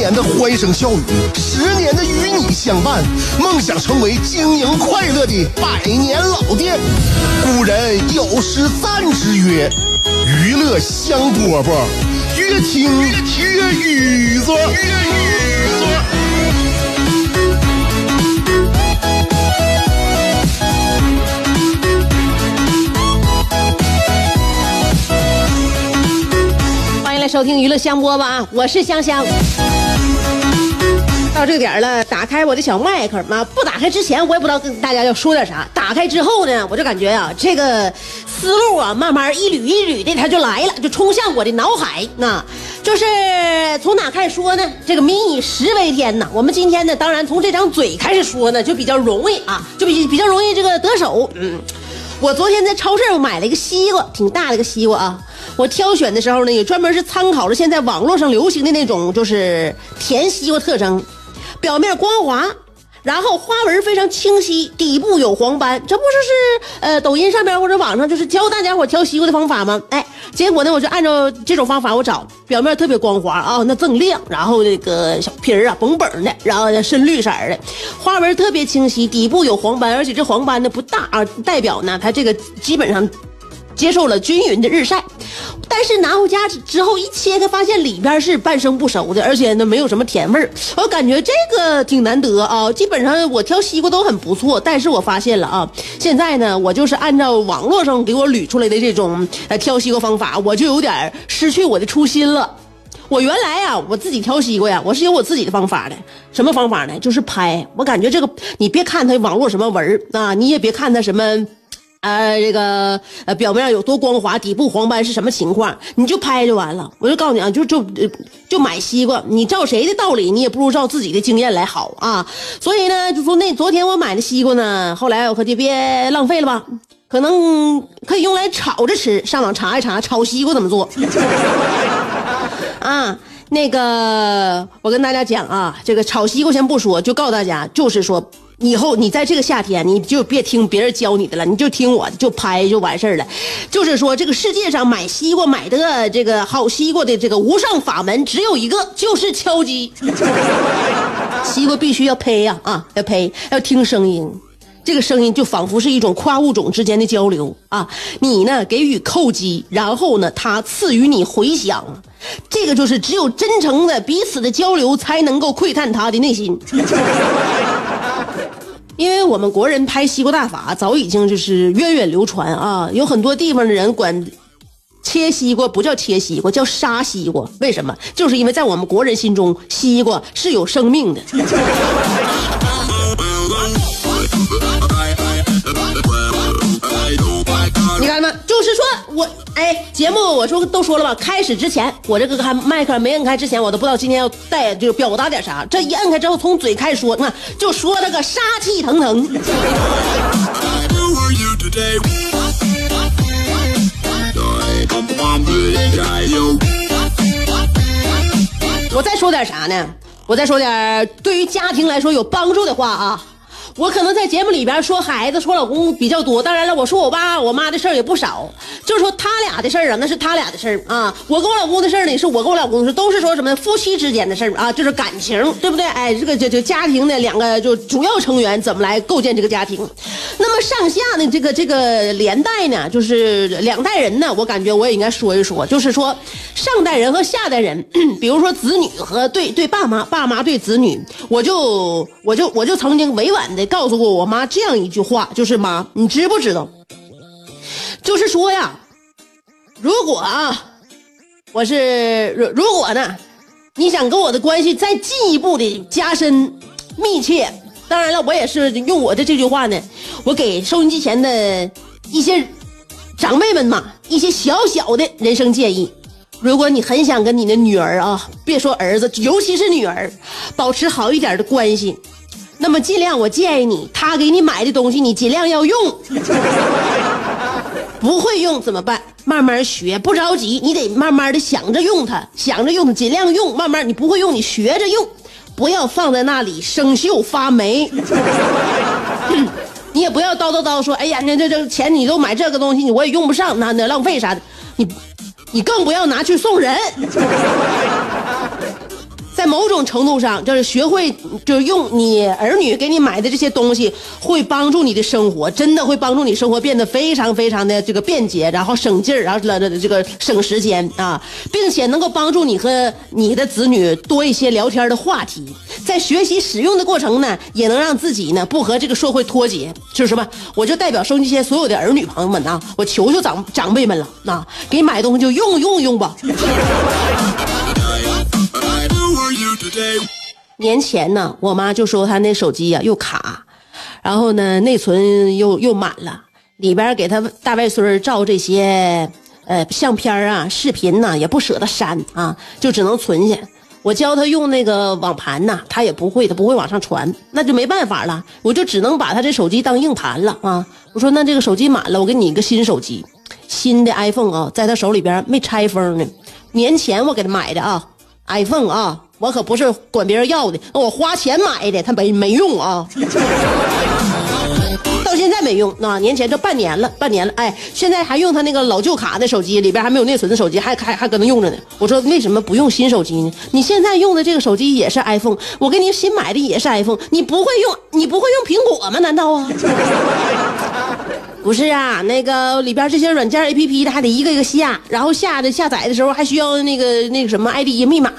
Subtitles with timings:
[0.00, 1.02] 年的欢声笑语，
[1.34, 3.04] 十年的与你相伴，
[3.38, 6.80] 梦想成为经营快乐的百年老店。
[7.44, 9.68] 古人有诗赞之曰
[10.26, 11.84] ：“娱乐香饽饽，
[12.38, 14.56] 越听越雨左。”
[27.04, 28.48] 欢迎来收听娱乐香饽饽啊！
[28.50, 29.22] 我是香香。
[31.40, 35.66] 到这个点了，打开我的小麦克嘛，不打开之前我也不知道跟大家要说点啥。
[35.72, 37.90] 打开之后呢，我就感觉啊，这个
[38.26, 42.06] 思路啊，慢慢一缕一缕的它就来了，就冲向我的脑海。
[42.18, 42.44] 那
[42.82, 43.06] 就是
[43.82, 44.70] 从哪开始说呢？
[44.86, 46.28] 这个民以食为天呐。
[46.30, 51.30] 我们今天呢，当然从这张嘴开始说呢，就比较容易啊，就比比较容易这个得手。
[51.36, 51.58] 嗯，
[52.20, 55.18] 我昨天在超市买了一个西瓜，挺大的一个西瓜啊。
[55.56, 61.02] 我挑选的时候呢，也专门是参考了现在网络上流行的那种就是甜西瓜特征。
[61.60, 62.44] 表面光滑，
[63.02, 69.80] 然后花纹非常清晰，底部有黄斑，这不是是呃抖音上边或者网上就是教大家伙挑西瓜的方法吗？
[69.90, 70.04] 哎，
[70.34, 77.58] 结果呢我就按照这种方法我找，表面特别光滑啊，那锃亮，然后那个小皮儿啊绷绷的，然后深绿色的，
[77.98, 82.32] 花纹特别清晰，底部有黄斑，而且这黄斑呢不大啊，代表呢它这个
[82.62, 83.08] 基本上。
[83.76, 85.02] 接受了均匀的日晒，
[85.72, 90.50] 但是拿回家之后一切开，发现里边是半生不熟的，而且呢没有什么甜味儿。
[90.76, 92.70] 我感觉这个挺难得啊。
[92.72, 102.56] 基本上我挑西瓜都很不错，但是我发现了啊，现在呢我就是按照网络上给我捋出来的这种呃挑西瓜方法，我就有点失去我的初心了。
[103.08, 105.96] 我原来呀，我自己挑西瓜呀，我是有我自己的方法的。
[106.32, 106.98] 什么方法呢？
[107.00, 107.66] 就是拍。
[107.76, 108.28] 我感觉这个，
[108.58, 111.46] 你别看它网络什么纹儿啊，你也别看它什么。
[112.00, 115.76] 呃，这个呃，表面有多光滑，底部黄斑是什么情况？
[115.96, 116.90] 你就拍就完了。
[116.98, 117.84] 我就告诉你啊，就就
[118.48, 122.26] 就买西瓜，你照谁的道理，你也不如照自己的经验来好啊。
[122.58, 126.64] 所以呢，就说那昨天我买的西瓜呢，后来我可就别浪费了吧，
[127.06, 129.22] 可能可以用来炒着吃。
[129.26, 130.88] 上网查一查炒西瓜怎么做。
[132.78, 133.14] 啊，
[133.50, 138.30] 那个我跟大家讲啊，这个炒西瓜先不说，就告诉大家，就是说。
[138.60, 143.26] 以后你在这个夏天，你就别听别人教你的了，你就听我的，就拍就完事儿了。
[143.70, 149.90] 就是说，这个世界上买西瓜买的这个好西瓜的这个无上法门只有一个，就是敲击。
[151.42, 154.30] 西瓜必须要胚呀啊，要胚，要听声音，
[154.84, 157.88] 这个声音就仿佛是一种跨物种之间的交流啊。
[158.18, 161.82] 你呢给予叩击，然后呢他赐予你回响，
[162.50, 166.58] 这个就是只有真诚的彼此的交流才能够窥探他的内心。
[169.00, 174.26] 因为我们国人拍西瓜大法早已经就是源远流传啊，有很多地方的人管
[175.02, 177.48] 切西瓜不叫切西瓜，叫杀西瓜。
[177.60, 177.96] 为什么？
[178.14, 181.20] 就是因为在我们国人心中，西瓜是有生命的。
[188.00, 188.32] 你看吗？
[188.46, 195.66] 就是说我哎，节目我说都说了吧，开始之前我这个开麦克没摁开之前，我都不知道今天要带就表达点啥。
[195.70, 199.28] 这一摁开之后，从嘴开始说，那就说那个杀气腾腾。
[208.92, 209.86] 我再说点啥呢？
[210.26, 213.22] 我再说点对于家庭来说有帮助的话啊。
[213.76, 218.50] 我可能在节目里边说孩子、说老公比较多，当然了，我说我爸、我妈的事儿也不少。
[218.84, 221.14] 就是说他俩的事儿啊，那是他俩的事儿啊。
[221.28, 225.86] 我跟我老公的事儿呢，是我跟我老公的事都是说什么夫妻之间的事儿啊，就是感情，对不对？
[225.86, 229.88] 哎，这个就就家庭的两个就主要成员怎么来构建这个家庭？
[230.42, 236.16] 那么上下的，这个这个连带呢，就是两代人呢，我感觉我也应该说一说，就是说
[236.54, 237.84] 上代人和下代人，
[238.18, 240.98] 比如说子女和对对爸妈，爸妈对子女，
[241.28, 243.66] 我就我就我就曾经委婉的。
[243.66, 246.66] 告诉过我妈这样一句话，就是妈，你知不知道？
[248.02, 248.80] 就是说呀，
[249.82, 250.64] 如果啊，
[251.52, 253.14] 我是如如果呢，
[253.76, 256.50] 你想跟我的关系再进一步的加深
[256.96, 257.52] 密切，
[257.90, 259.82] 当然了，我也是用我的这句话呢，
[260.22, 261.68] 我给收音机前的
[262.08, 262.46] 一些
[263.18, 265.90] 长辈们嘛，一些小小的人生建议。
[266.38, 270.08] 如果你很想跟你的女儿啊，别说儿子，尤其是女儿，
[270.54, 271.98] 保持好一点的关系，
[272.58, 275.76] 那么尽量我建议你，她给你买的东西你尽量要用。
[277.98, 279.02] 不会用怎么办？
[279.24, 283.56] 慢慢学，不着急，你得慢慢的想着用它，想着用，尽量用。
[283.56, 285.06] 慢慢你不会用，你学着用，
[285.60, 287.92] 不要放在那里生锈发霉。
[289.92, 294.40] 你也不要叨叨叨说，哎呀，那这这钱你都买这个东西，你我也用不上，那那浪费啥的。
[294.76, 294.88] 你，
[295.52, 296.74] 你更不要拿去送人。
[299.40, 301.10] 在某种程度上，就是学会，
[301.46, 303.90] 就是用你儿女给你买的这些东西，
[304.20, 311.18] 会帮助你的生活，真的会帮助你生活变得非常非常的这个便捷，然后省劲儿，然后这这个省时间啊，
[311.50, 315.42] 并且能够帮助你和你的子女多一些聊天的话题。
[315.86, 320.28] 在学习使用的过程呢，也能让自己呢不和这个社会脱节，就是什么？
[320.54, 326.14] 我就代表收音机前所有的儿女朋友们呐，我求求长长辈们了，那给买东西就用用用吧。
[330.56, 333.44] 年前呢，我妈就说她那手机呀又卡，
[334.02, 336.22] 然后呢内存又又满了，
[336.58, 339.10] 里边给她大外孙照这些
[339.46, 343.36] 呃相片啊、视频呐，也不舍得删啊，就只能存下。
[343.82, 350.66] 我教她用那个网盘呐，她也不会，她不会往上传，那就没办法了，我就只能把她这手机当硬盘了啊。
[350.92, 353.02] 我说那这个手机满了，我给你一个新手机，
[353.48, 356.04] 新的 iPhone 啊，在她手里边没拆封呢，
[356.52, 357.88] 年前我给她买的啊
[358.30, 359.00] ，iPhone 啊。
[359.18, 362.88] 我可不是管别人要的，我花钱买的，他没没用啊，
[365.04, 365.74] 到现在没用。
[365.78, 371.56] 那年前这半年了，半年了，哎，现在还用他那个老旧卡的手机，里边还没有内存的手机，还还还搁那用着呢。
[371.78, 373.30] 我说为什么不用新手机呢？
[373.50, 378.98] 你现在用的这个手机也是 iPhone，我给你新买的也是 iPhone，你不会用，你不会用苹果吗？
[379.00, 379.46] 难道啊？
[381.42, 388.12] 不是啊，那个里边这些软件 A P P 的还得一个一个下，然后下的下载的时候还需要那个那个什么 I D 密码，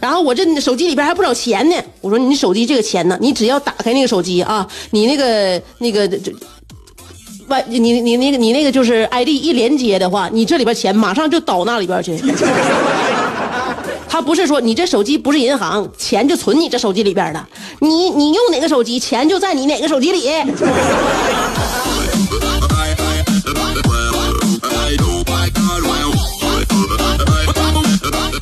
[0.00, 1.76] 然后我这手机里边还不少钱呢。
[2.02, 6.32] 我说你手机这个钱呢，你只要打开那个手机啊，你那个那个这
[7.48, 12.20] 外你你那个你那个就是 I D 一连接的话，你这里边钱马上就倒那里边去。
[14.10, 17.48] 他不是说你这手机不是银行，钱就存你这手机里边了，
[17.80, 20.28] 你你用哪个手机，钱就在你哪个手机里。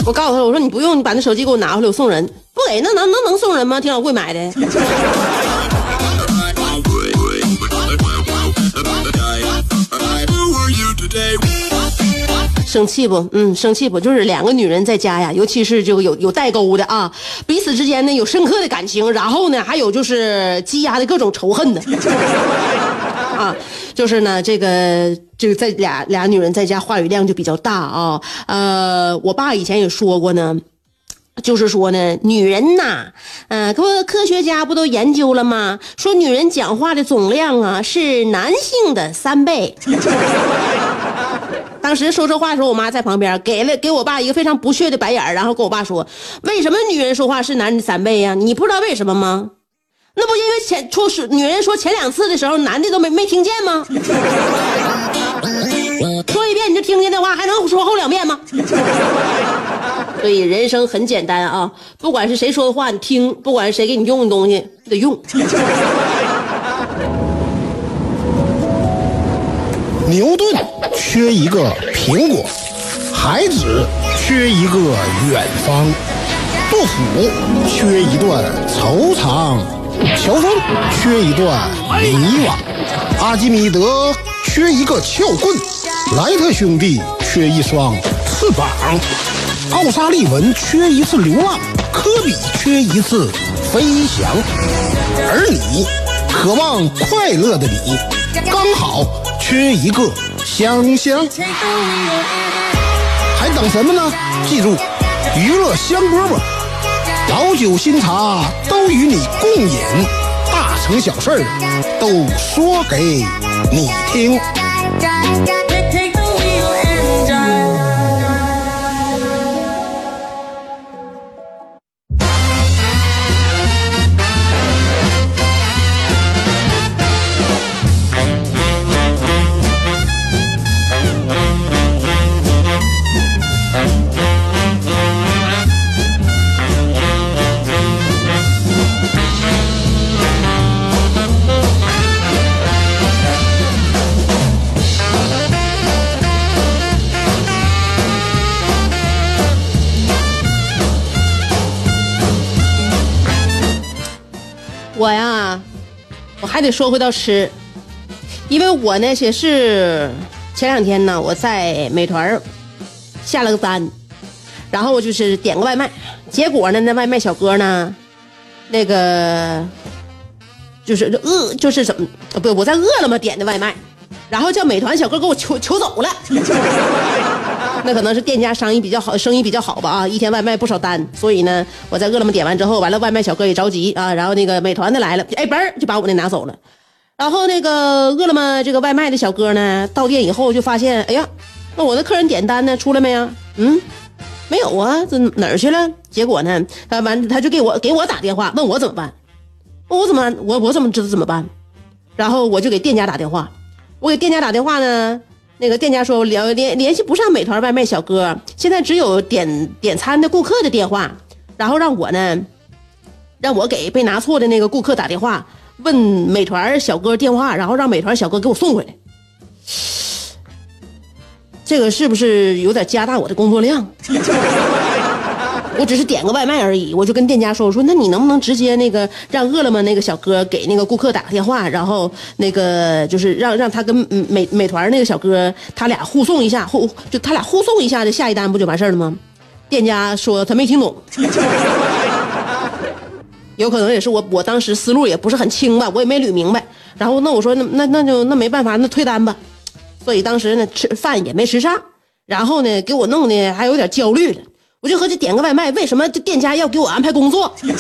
[0.07, 2.25] 我告诉他，我说你不用，你把那手机给我拿回来，我送人。
[2.55, 3.81] 不给，那能能能送人吗？
[3.81, 4.53] 挺老贵买的。
[12.67, 13.27] 生气不？
[13.33, 13.99] 嗯，生气不？
[13.99, 17.11] 就是两个女人在家呀，尤其是就有有代沟的啊，
[17.47, 21.81] 彼此之间呢有深刻的感情，然后呢还有就是积压的各种仇恨的。
[23.37, 23.55] 啊，
[23.95, 28.21] 就是呢，这个这个在俩俩女人在家话语量就比较大啊。
[28.47, 30.57] 呃，我爸以前也说过呢，
[31.43, 33.13] 就是说呢，女人呐，
[33.49, 35.79] 嗯，科科学家不都研究了吗？
[35.97, 39.77] 说女人讲话的总量啊是男性的三倍。
[41.83, 46.05] 当时说这话的时候，我妈在旁边给了给我爸一个非常不屑的白眼然后跟我爸说
[46.43, 48.35] ：“为什么女人说话是男人的三倍呀？
[48.35, 49.51] 你不知道为什么吗？”
[50.19, 53.85] 那不因为前出是女人说前两次的时候，男的都没没听见吗？
[56.33, 58.41] 说一遍你就听见的话，还能说后两遍吗？
[60.23, 65.21] 所以人生很简单啊，不管是谁说的话你听，不管是谁给你用的东西你得用。
[70.09, 70.57] 牛顿
[70.95, 72.43] 缺一个苹果，
[73.13, 73.87] 孩子
[74.19, 74.79] 缺一个
[75.31, 75.87] 远方，
[76.71, 76.95] 杜甫
[77.69, 79.59] 缺一段惆怅。
[80.17, 80.51] 乔峰
[80.91, 82.55] 缺一段迷惘，
[83.21, 85.57] 阿基米德缺一个撬棍，
[86.17, 87.95] 莱特兄弟缺一双
[88.27, 88.69] 翅膀，
[89.73, 91.59] 奥沙利文缺一次流浪，
[91.93, 93.31] 科比缺一次
[93.73, 94.31] 飞翔，
[95.31, 95.87] 而你，
[96.33, 97.97] 渴望快乐的你，
[98.51, 99.07] 刚好
[99.41, 100.11] 缺一个
[100.45, 101.27] 香香。
[103.39, 104.13] 还等什么呢？
[104.49, 104.77] 记住，
[105.37, 106.56] 娱乐香饽饽。
[107.29, 109.79] 老酒新茶都与你共饮，
[110.53, 111.45] 大成小事
[112.01, 113.25] 都说给
[113.73, 114.39] 你听。
[154.99, 155.61] 我呀，
[156.41, 157.51] 我还得说回到吃，
[158.49, 160.11] 因为我呢也是
[160.55, 162.41] 前两天呢，我在美团
[163.25, 163.87] 下了个单，
[164.71, 165.91] 然后就是点个外卖，
[166.31, 167.95] 结果呢，那外卖小哥呢，
[168.71, 169.63] 那个
[170.83, 172.07] 就是饿，就是怎么
[172.41, 172.55] 不？
[172.55, 173.75] 我在饿了么点的外卖，
[174.31, 176.09] 然后叫美团小哥给我求求走了。
[177.85, 186.55] 那可能是店家生意比较好，生意比较好吧啊，一天外卖不少单，所以呢，我在饿了么点完之后，完了外卖小哥也着急啊，然后那个美团的来了，哎，嘣儿就把我那拿走了。
[187.17, 187.71] 然后那个
[188.11, 191.27] 饿了么这个外卖的小哥呢，到店以后就发现，哎呀，
[191.77, 193.29] 那我的客人点单呢出来没呀？
[193.57, 193.81] 嗯，
[194.49, 195.91] 没有啊，这哪儿去了？
[196.11, 199.13] 结果呢，他完他就给我给我打电话，问我怎么办？
[199.89, 201.47] 问我怎么我我怎么知道怎么办？
[202.17, 203.51] 然后我就给店家打电话，
[204.01, 205.21] 我给店家打电话呢。
[205.59, 211.17] 那个店家说联联联系不上美团外卖小哥，现在只有点点餐的顾客的电话，
[211.57, 212.39] 然后让我呢，
[213.41, 215.47] 让我给被拿错的那个顾客打电话，
[215.79, 218.95] 问美团小哥电话，然后让美团小哥给我送回来。
[221.65, 223.85] 这个是不是有点加大我的工作量？
[225.79, 233.95] 我只是点个外卖而已，我就跟店家说：“我说那你能不能直接那个让饿了么那个小哥给那个顾客打个电话，然后那个就是让让他跟
[234.29, 239.15] 美美团那个小哥他俩互送一下，互就他俩互送一下，这下一单不就完事儿了吗？”
[239.69, 240.95] 店家说他没听懂，
[243.57, 246.65] 有可能也是我我当时思路也不是很清吧，我也没捋明白。
[246.97, 249.37] 然后那我说那那那就那没办法，那退单吧。
[250.05, 251.77] 所以当时呢吃饭也没吃上，
[252.27, 254.41] 然后呢给我弄的还有点焦虑了。
[254.87, 257.53] 我就合计点个外卖，为什么这店家要给我安排工作？
[257.61, 257.75] 给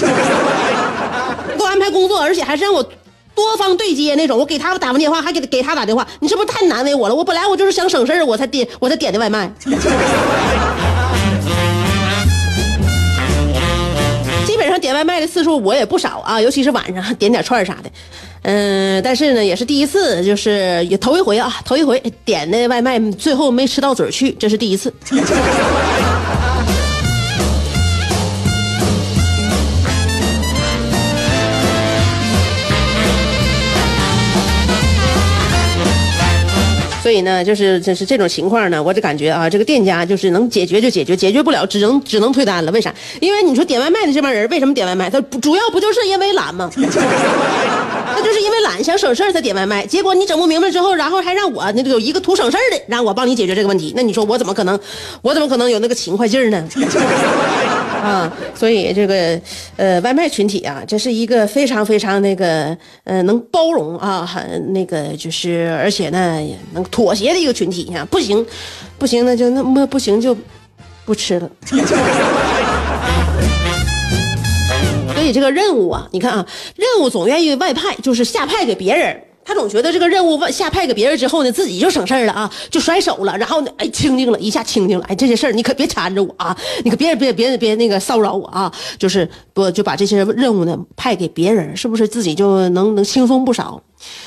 [1.57, 2.83] 我安排工作，而且还是让我
[3.33, 4.37] 多方对接那种。
[4.37, 7.15] 我给他们打完电话，还给给他打电话，你是不是太难为我了？
[7.15, 9.49] 我本来我就是想省事儿，我才点我才点的外卖。
[14.45, 17.91] 基本上点外卖的次数我也不少啊，尤其是晚上点点串啥的。
[18.43, 24.93] 嗯，但是呢，也是第一次，就是也头一回啊，头一回点的外卖最后没吃到嘴去，这是第一次。
[37.07, 42.73] 所以呢，就是就是这种情况呢，我就感觉啊，这个店家就是能解决就解决，解决不了只能只能退单了。
[42.73, 42.93] 为啥？
[43.21, 45.09] 因为你说点外卖的这帮人为什么点外卖？
[45.09, 46.69] 他主要不就是因为懒吗？
[46.75, 46.83] 他
[48.21, 49.87] 就是因为懒，想省事儿才点外卖。
[49.87, 53.93] 结果你整不明白之后，然后还让我那个有一个图省事儿的，让我帮你解决这个问题。
[53.95, 54.77] 那你说我怎么可能？
[55.23, 56.69] 我怎么可能有那个勤快劲儿呢？
[58.07, 59.41] 啊，所以这个
[59.77, 66.41] 呃，外卖群体啊，这是一个非常非常那个呃，能包容啊，很那个就是而且呢，
[66.73, 68.07] 能妥协的一个群体啊。
[68.09, 68.47] 不行，
[68.97, 70.37] 不行，那就那么不行就
[71.05, 71.51] 不吃了。
[75.15, 76.47] 所以这个任务啊，你看啊，
[76.77, 79.21] 任务总愿意外派，就是下派给别人。
[79.47, 93.81] 他总觉得这个任务下派给别人之后呢，自己就省事儿了啊，就甩手了，然后呢，哎，清静了一下，清静了，哎，这些事儿你可别缠着我啊，你可别别别别那个骚扰我啊，就是不就把这些任务呢派给别人，是不是自己就能能轻松不少？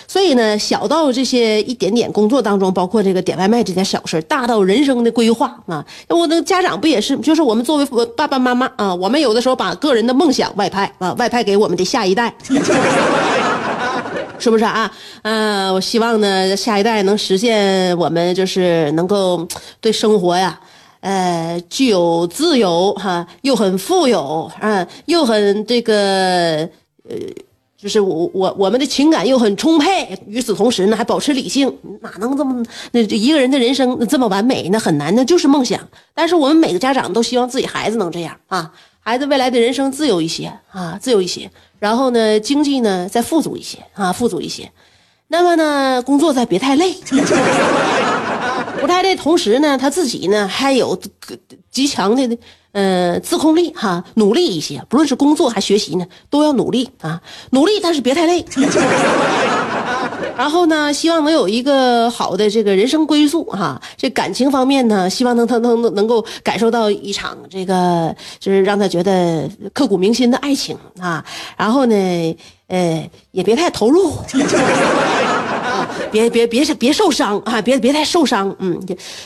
[0.08, 7.16] 所以呢，小到这些一点点工作当中，包括这个点外卖这件小事大到人生的规划啊，我的家长不也是？
[7.18, 7.86] 就是我们作为
[8.16, 12.34] 爸爸妈妈啊，我们有的时候把个人的梦想外派啊，外派给我们的下一代。
[14.40, 14.92] 是不是啊？
[15.24, 19.48] 嗯，我希望呢，下一代能实现我们就是能够
[19.82, 20.60] 对生活呀，
[21.02, 26.68] 呃，具有自由哈，又很富有啊，又很这个
[27.10, 27.16] 呃，
[27.78, 30.18] 就是我我我们的情感又很充沛。
[30.28, 34.70] 与此同时呢，还保持理性，哪能这么那一个人的人生这么完美？
[34.70, 35.80] 那很难，那就是梦想。
[36.14, 41.50] 但是我们每个家长都希望自己孩子能这样啊，孩子未来的人生自由一些啊，自由一些。
[41.80, 44.72] 然后呢，经济呢再富足一些啊，富足一些。
[45.28, 46.94] 那么呢，工作再别太累，
[48.82, 49.16] 不太累。
[49.16, 51.00] 同时呢，他自己呢还有
[51.70, 52.38] 极强的
[52.72, 54.84] 呃自控力哈，努力一些。
[54.90, 57.22] 不论是工作还学习呢，都要努力啊，
[57.52, 58.44] 努力，但是别太累。
[60.40, 63.78] 然后呢，希望能有一个好的这个人生归宿哈。
[63.98, 71.22] 这感情方面呢，希望能他能能够感受到一场这个就是让他觉得刻骨铭心的爱情啊。
[71.58, 74.14] 然后呢，呃，也别太投入，
[75.62, 78.56] 啊，别别别别受伤啊，别别太受伤。
[78.60, 78.80] 嗯，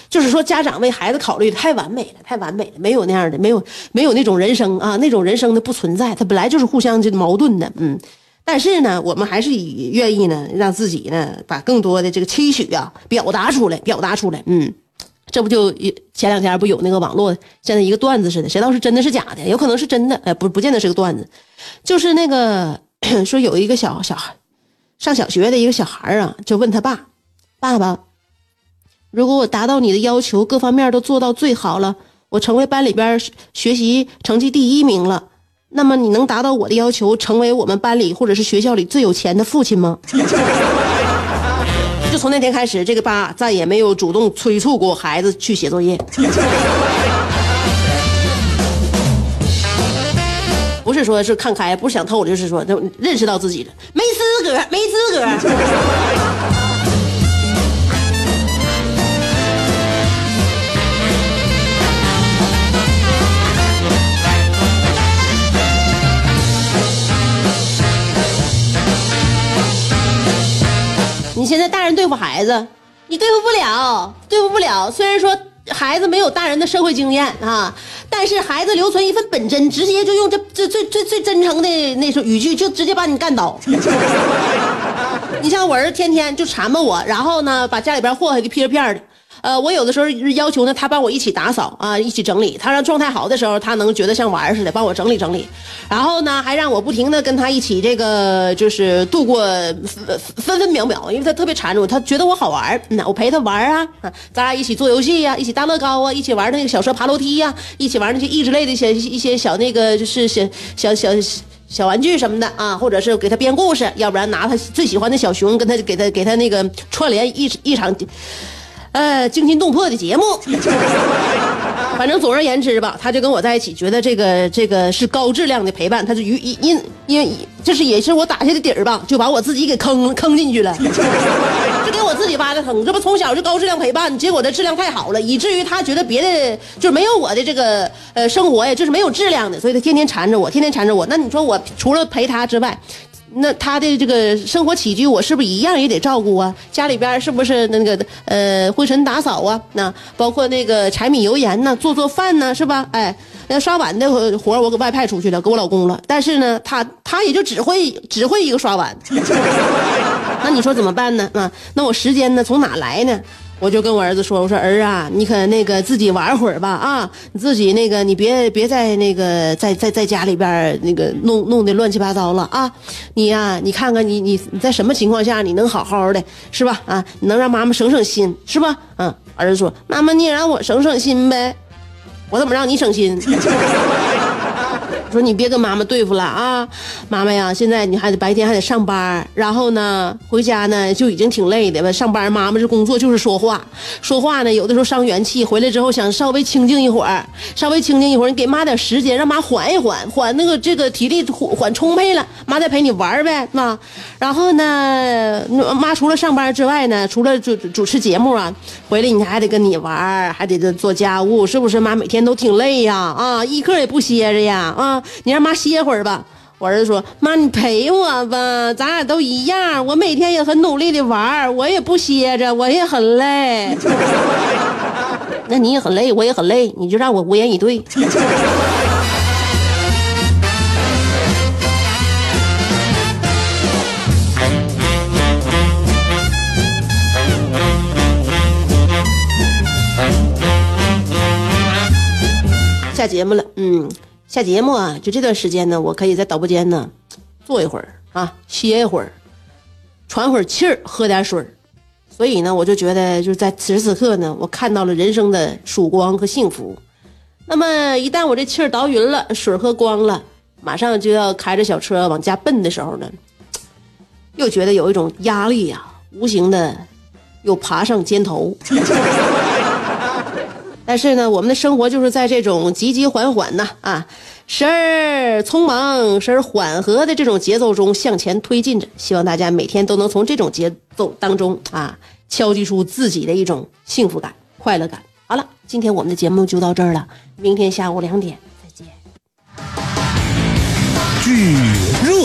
[0.10, 8.00] 就是说家长为孩子考虑的太完美了，太完美了，没有那样的，没有没有那种人生啊，那种人生的不存在，他本来就是互相这矛盾的，嗯。
[8.46, 14.44] 但是呢，我们还是以愿意呢，让自己呢，把更多的这个期许啊表达出来，表达出来。
[14.46, 14.74] 嗯，
[15.28, 15.72] 这不就
[16.14, 19.48] 前两天不有那个网络现在一个段子似的，谁道是真的是假的？
[19.48, 21.28] 有可能是真的，哎，不不见得是个段子，
[21.84, 22.80] 就是那个
[23.26, 24.36] 说有一个小小孩，
[25.00, 27.08] 上小学的一个小孩啊，就问他爸
[27.60, 28.00] ：“爸爸，
[29.10, 31.96] 如果我达到你的要求，各方面都做到最好了，
[32.30, 33.20] 我成为班里边
[33.54, 35.30] 学习成绩第一名了，
[35.75, 39.98] 那么你能达到我的要求，成为我们班里或者是学校里最有钱的父亲吗？”
[42.12, 45.98] 就从那天开始，这个爸再也没有主动催促过孩子去写作业。
[50.84, 52.63] 不是说是看开，不是想透，就是说
[53.00, 55.25] 认识到自己了，没资格，没资格。
[71.44, 72.68] 你现在大人对付孩子，
[73.08, 74.90] 你对付不了，对付不了。
[74.90, 77.76] 虽然说孩子没有大人的社会经验啊，
[78.10, 83.60] 但是孩子留存一份本真，直接就用这这最最最真诚的那种语句，就直接把你干倒。
[85.44, 89.02] 你像我儿子天天就缠磨我，然后呢，把家里边祸害的噼里片的。
[89.44, 92.58] 呃，我有的时候要求呢，他帮我一起打扫啊，一起整理。
[92.58, 95.46] 他让状态好的时候，他能觉得像玩似的，帮我整理整理。
[95.90, 99.44] 然后呢，还让我不停的跟他一起这个，就是度过
[99.86, 103.86] 分分分秒秒，因为他特别缠着我，他觉得我好玩那我陪他玩啊，
[104.32, 110.42] 咱俩一起做游戏呀，一起搭乐高啊，一起玩那个小车爬楼梯呀，一起玩那些益智类的小一些小那个就是小
[110.78, 111.10] 小小
[111.68, 117.94] 小玩具什么的啊，或者是给他编故事，要不然拿他最喜欢的小熊跟他给他给他那个串联一一场。
[118.94, 120.24] 呃，惊心动魄的节目，
[121.98, 127.32] 反正总而言之吧，他就跟我在一起，觉得这个这个是高质量的陪伴，他就因因因为
[127.64, 132.86] 这是也是我打下的底儿吧，就把我自己给坑坑进去了， 就给我自己挖的坑。
[132.86, 141.04] 这不从小就高质量陪伴，结果这质量太好了，以至于他觉得别的就是没有我的这个呃生活呀，就是没有质量的，所以他天天缠着我，天天缠着我。
[141.08, 142.78] 那你说我除了陪他之外？
[143.36, 146.54] 那他的这个生活起居，我是不是一样也得照顾啊？
[146.72, 149.60] 家里边是不是那个呃灰尘打扫啊？
[149.74, 152.88] 那包括那个柴米油盐呢，做做饭呢，是吧？
[152.91, 153.15] 哎，
[153.48, 156.00] 那刷碗的活我给外派出去了，给我老公了。
[156.06, 158.96] 但是呢，他他也就只会只会一个刷碗。
[160.43, 161.30] 那你说怎么办呢？
[161.34, 163.19] 啊，那我时间呢从哪来呢？
[163.63, 172.69] 我就跟我儿子说：“我说儿啊，你可那个自己玩会儿吧啊，你自己那个你别别在那个在在在家里边那个弄弄得乱七八糟了啊！
[173.13, 176.21] 你呀，你看看你你你在什么情况下你能好好的
[176.52, 176.82] 是吧？
[176.86, 178.76] 啊，能让妈妈省省心是吧？
[178.97, 181.56] 嗯，儿子说：妈妈你也让我省省心呗，
[182.30, 183.17] 我怎么让你省心？”
[185.13, 186.67] 说你别跟妈妈对付了啊，
[187.08, 191.91] 妈妈呀，现在你还得白天还得上班，然后呢回家呢就已经挺累的吧。
[191.91, 193.63] 上班妈妈这工作就是说话，
[194.02, 195.45] 说话呢有的时候伤元气。
[195.45, 203.78] 回来之后想稍微清静一会儿，稍微清静一会儿，你给妈点时间，让妈缓一缓，缓那个这个体力缓充沛了，妈再陪你玩呗，妈。
[204.24, 205.42] 然后呢，
[205.76, 208.50] 妈除了上班之外呢，除了主主持节目啊，
[208.88, 211.78] 回来你还得跟你玩，还得做家务，是不是？
[211.78, 215.04] 妈每天都挺累呀，啊，一刻也不歇着呀，啊。
[215.26, 216.24] 你让妈歇会儿吧，
[216.58, 219.86] 我儿子说：“妈，你陪我吧，咱俩都一样。
[219.86, 223.78] 我每天也很努力的玩，我也不歇着，我也很累。
[225.50, 227.84] 那你也很累，我也很累，你就让我无言以对。”
[243.04, 243.92] 下节目了，嗯。
[244.30, 246.89] 下节目啊，就这段时间呢，我可以在导播间呢
[247.46, 249.12] 坐一会儿啊，歇一会儿，
[250.08, 251.46] 喘会儿气儿，喝点水
[252.10, 256.76] 所以呢，我就觉得就是在此时此刻呢，我看到了人生的曙光和幸福。
[257.46, 260.24] 那么一旦我这气儿倒匀了，水喝光了，
[260.62, 263.12] 马上就要开着小车往家奔的时候呢，
[264.38, 266.76] 又觉得有一种压力呀，无形的
[267.44, 268.56] 又爬上肩头。
[270.86, 274.06] 但是呢，我们的生活就是在这种急急缓缓呢啊，
[274.48, 278.88] 时而匆忙，时而缓和的这种节奏中向前推进着。
[278.98, 285.02] 希望大家每天都能从这种节奏当中啊，敲击出自己的一种幸福感、快乐感。
[285.26, 288.88] 好了，今天我们的节目就到这儿了，明天下午两点再见。